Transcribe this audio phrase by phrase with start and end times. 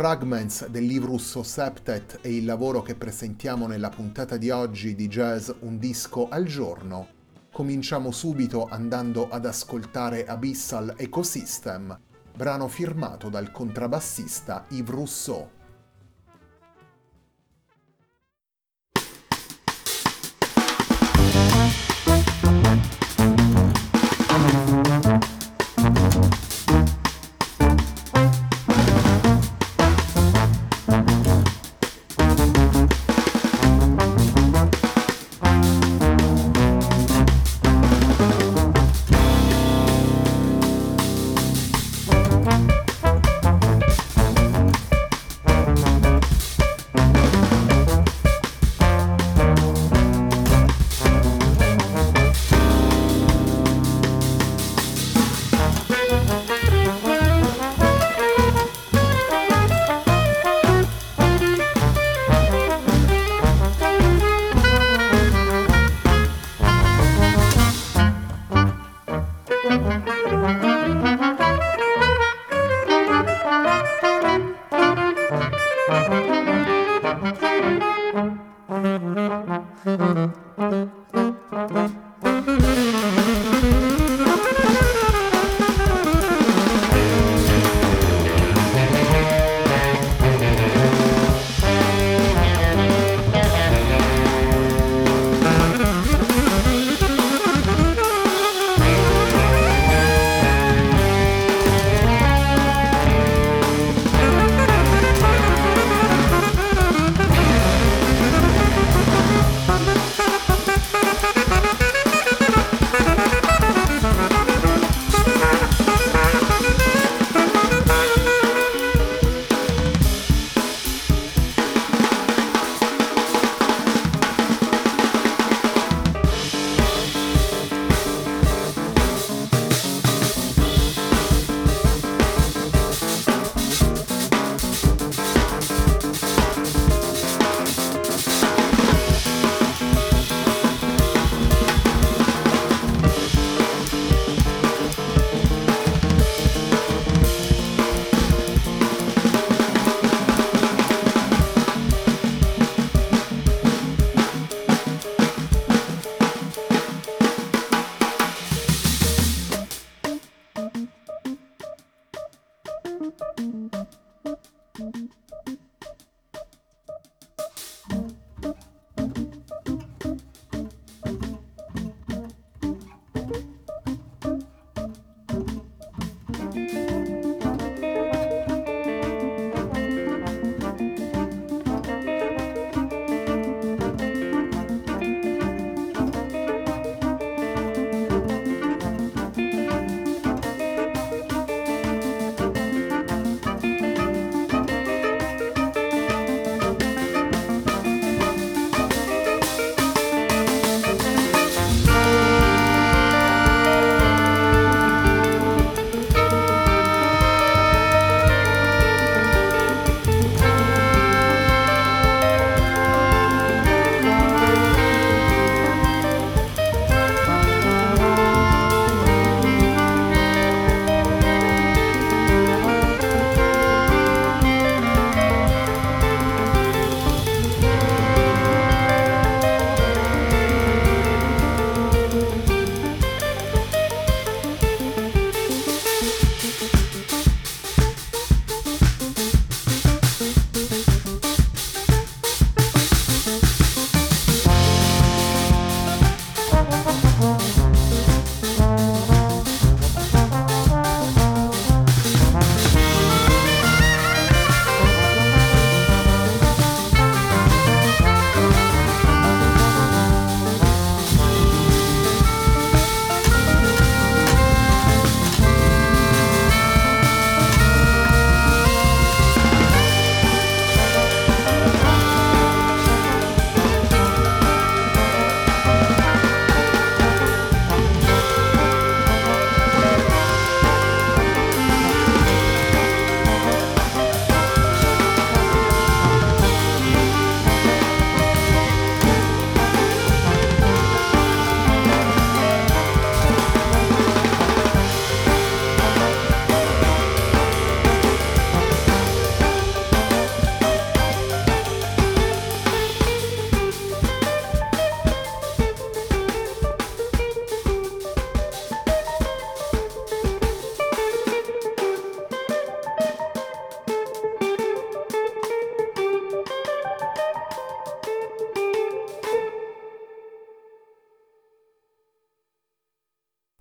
[0.00, 5.50] Fragments del Livrus Septet è il lavoro che presentiamo nella puntata di oggi di Jazz
[5.58, 7.06] Un disco al giorno.
[7.52, 12.00] Cominciamo subito andando ad ascoltare Abyssal Ecosystem,
[12.34, 15.50] brano firmato dal contrabbassista Yves Rousseau.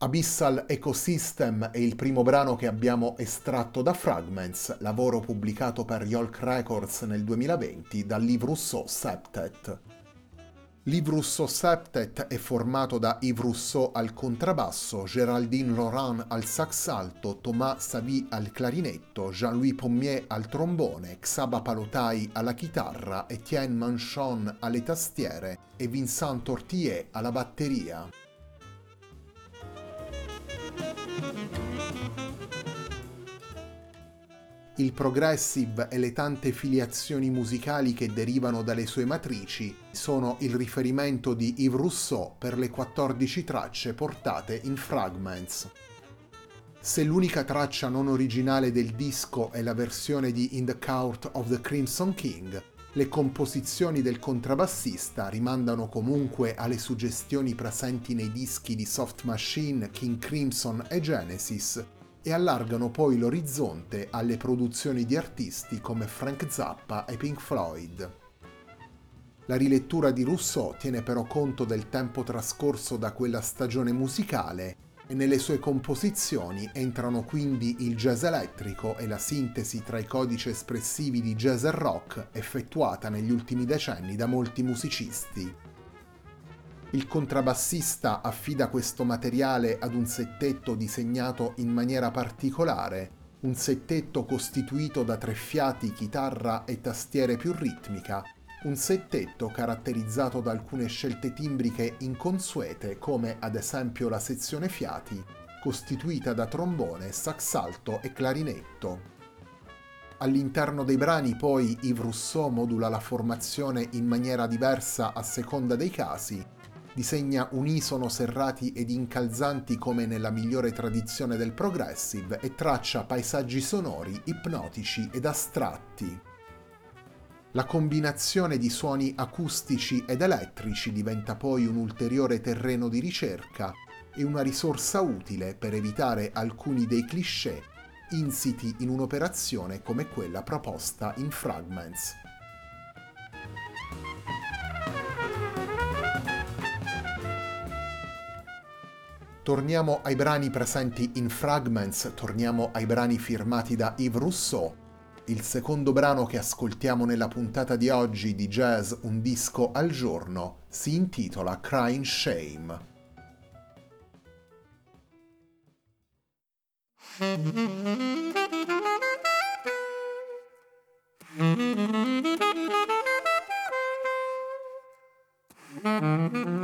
[0.10, 6.40] Abyssal Ecosystem è il primo brano che abbiamo estratto da Fragments, lavoro pubblicato per Yolk
[6.40, 9.80] Records nel 2020 dal Livre Rousseau Septet.
[10.86, 17.38] Livre Rousseau Septet è formato da Yves Rousseau al contrabbasso, Géraldine Laurent al sax alto,
[17.38, 24.82] Thomas Savy al clarinetto, Jean-Louis Pommier al trombone, Xaba Palotai alla chitarra, Etienne Manchon alle
[24.82, 28.10] tastiere e Vincent Tortier alla batteria.
[34.80, 41.34] Il progressive e le tante filiazioni musicali che derivano dalle sue matrici sono il riferimento
[41.34, 45.70] di Yves Rousseau per le 14 tracce portate in Fragments.
[46.80, 51.50] Se l'unica traccia non originale del disco è la versione di In the Court of
[51.50, 52.62] the Crimson King,
[52.94, 60.18] le composizioni del contrabbassista rimandano comunque alle suggestioni presenti nei dischi di Soft Machine, King
[60.18, 61.86] Crimson e Genesis
[62.24, 68.12] e allargano poi l'orizzonte alle produzioni di artisti come Frank Zappa e Pink Floyd.
[69.46, 74.78] La rilettura di Rousseau tiene però conto del tempo trascorso da quella stagione musicale
[75.12, 80.50] e nelle sue composizioni entrano quindi il jazz elettrico e la sintesi tra i codici
[80.50, 85.52] espressivi di jazz e rock effettuata negli ultimi decenni da molti musicisti.
[86.92, 93.12] Il contrabbassista affida questo materiale ad un settetto disegnato in maniera particolare,
[93.42, 98.24] un settetto costituito da tre fiati, chitarra e tastiere più ritmica,
[98.62, 105.24] un settetto caratterizzato da alcune scelte timbriche inconsuete come ad esempio la sezione fiati,
[105.64, 109.18] costituita da trombone, sax alto e clarinetto.
[110.18, 115.90] All'interno dei brani poi Yves Rousseau modula la formazione in maniera diversa a seconda dei
[115.90, 116.46] casi,
[116.94, 124.20] disegna unisono serrati ed incalzanti come nella migliore tradizione del progressive e traccia paesaggi sonori,
[124.26, 126.28] ipnotici ed astratti.
[127.54, 133.74] La combinazione di suoni acustici ed elettrici diventa poi un ulteriore terreno di ricerca
[134.16, 137.64] e una risorsa utile per evitare alcuni dei cliché
[138.12, 142.14] insiti in un'operazione come quella proposta in Fragments.
[149.42, 154.89] Torniamo ai brani presenti in Fragments, torniamo ai brani firmati da Yves Rousseau
[155.30, 160.62] il secondo brano che ascoltiamo nella puntata di oggi di Jazz Un disco al giorno
[160.70, 162.88] si intitola Crying Shame.
[167.22, 168.38] Mm-hmm.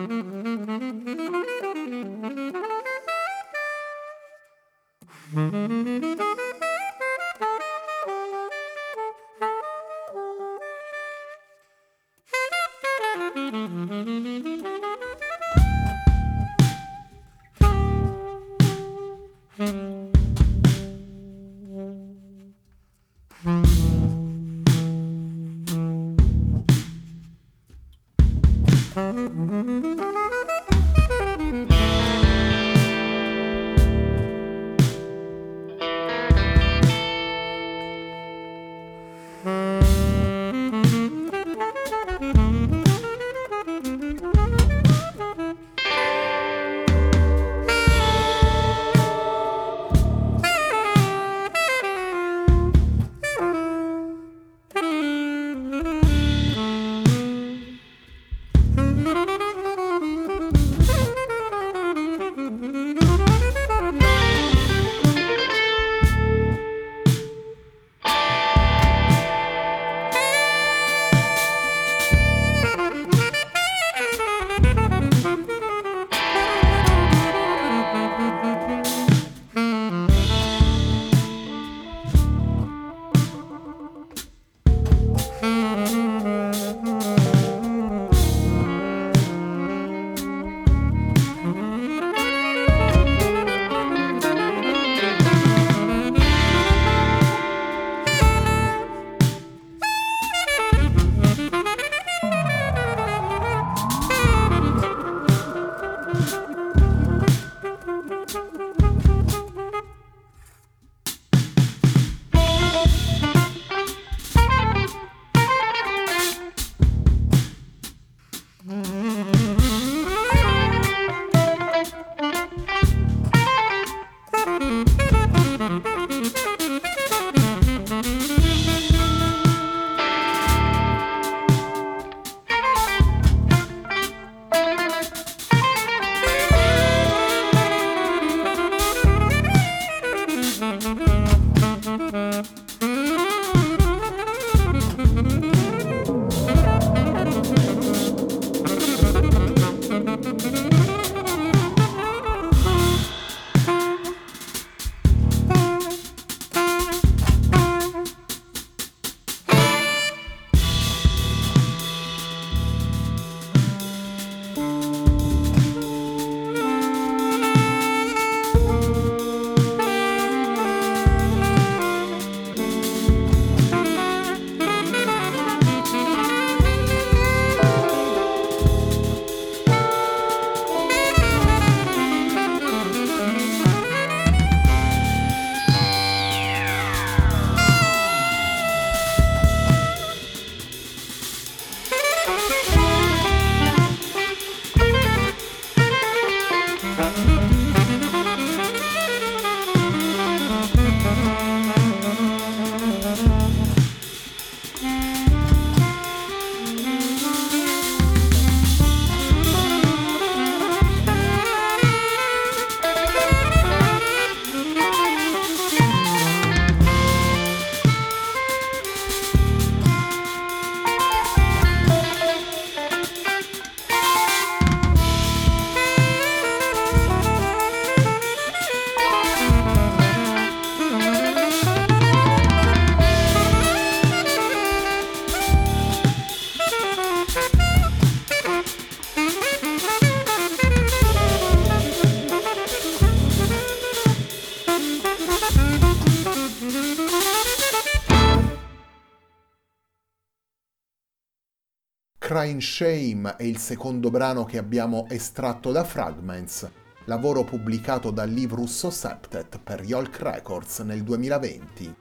[252.26, 256.68] Crying Shame è il secondo brano che abbiamo estratto da Fragments,
[257.06, 261.96] lavoro pubblicato da Liv Russo Septet per Yolk Records nel 2020.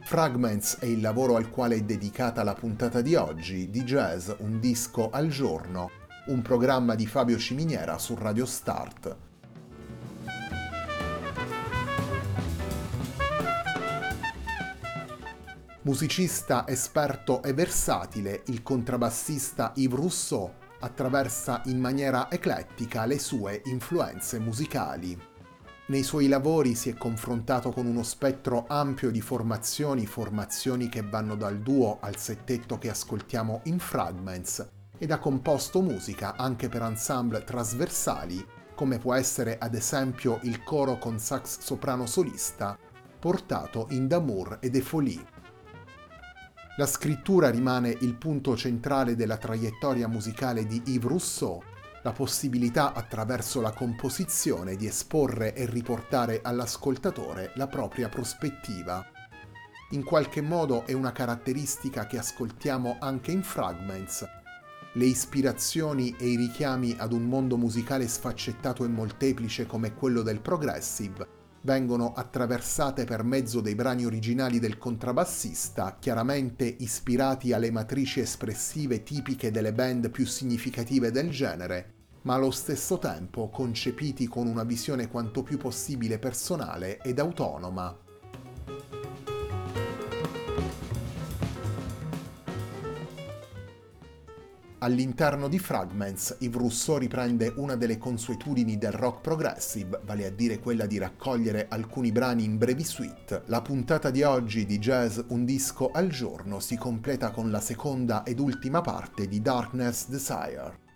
[0.00, 4.58] Fragments è il lavoro al quale è dedicata la puntata di oggi di Jazz Un
[4.58, 5.90] disco al giorno,
[6.28, 9.27] un programma di Fabio Ciminiera su Radio Start.
[15.88, 24.38] Musicista esperto e versatile, il contrabbassista Yves Rousseau attraversa in maniera eclettica le sue influenze
[24.38, 25.18] musicali.
[25.86, 31.36] Nei suoi lavori si è confrontato con uno spettro ampio di formazioni, formazioni che vanno
[31.36, 34.68] dal duo al settetto che ascoltiamo in Fragments,
[34.98, 40.98] ed ha composto musica anche per ensemble trasversali, come può essere ad esempio il coro
[40.98, 42.76] con sax soprano solista,
[43.18, 45.36] portato in Damour e De Folie.
[46.78, 51.60] La scrittura rimane il punto centrale della traiettoria musicale di Yves Rousseau,
[52.04, 59.04] la possibilità attraverso la composizione di esporre e riportare all'ascoltatore la propria prospettiva.
[59.90, 64.24] In qualche modo è una caratteristica che ascoltiamo anche in Fragments.
[64.92, 70.40] Le ispirazioni e i richiami ad un mondo musicale sfaccettato e molteplice come quello del
[70.40, 79.02] progressive vengono attraversate per mezzo dei brani originali del contrabbassista, chiaramente ispirati alle matrici espressive
[79.02, 85.08] tipiche delle band più significative del genere, ma allo stesso tempo concepiti con una visione
[85.08, 88.07] quanto più possibile personale ed autonoma.
[94.80, 100.60] All'interno di Fragments, Yves Rousseau riprende una delle consuetudini del rock progressive, vale a dire
[100.60, 103.42] quella di raccogliere alcuni brani in brevi suite.
[103.46, 108.22] La puntata di oggi di Jazz Un disco al giorno si completa con la seconda
[108.22, 110.87] ed ultima parte di Darkness Desire.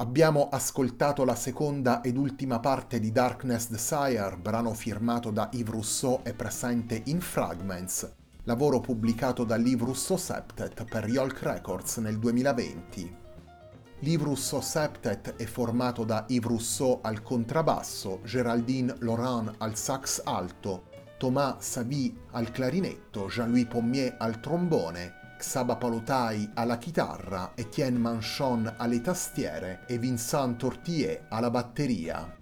[0.00, 6.20] Abbiamo ascoltato la seconda ed ultima parte di Darkness Desire, brano firmato da Yves Rousseau
[6.22, 8.10] e presente in Fragments,
[8.44, 13.16] lavoro pubblicato da Liv Rousseau Septet per Yolk Records nel 2020.
[13.98, 20.84] Liv Rousseau Septet è formato da Yves Rousseau al contrabbasso, Geraldine Laurent al sax alto,
[21.18, 29.00] Thomas Sabi al clarinetto, Jean-Louis Pommier al trombone, Xaba Palotai alla chitarra, Etienne Manchon alle
[29.00, 32.36] tastiere e Vincent Tortier alla batteria.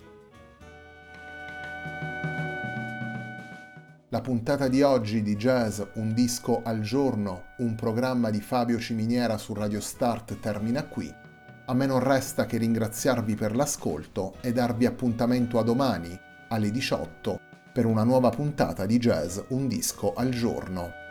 [4.09, 9.39] La puntata di oggi di Jazz Un disco al giorno, un programma di Fabio Ciminiera
[9.39, 11.15] su Radio Start termina qui.
[11.67, 17.39] A me non resta che ringraziarvi per l'ascolto e darvi appuntamento a domani alle 18
[17.73, 21.07] per una nuova puntata di Jazz Un disco al giorno.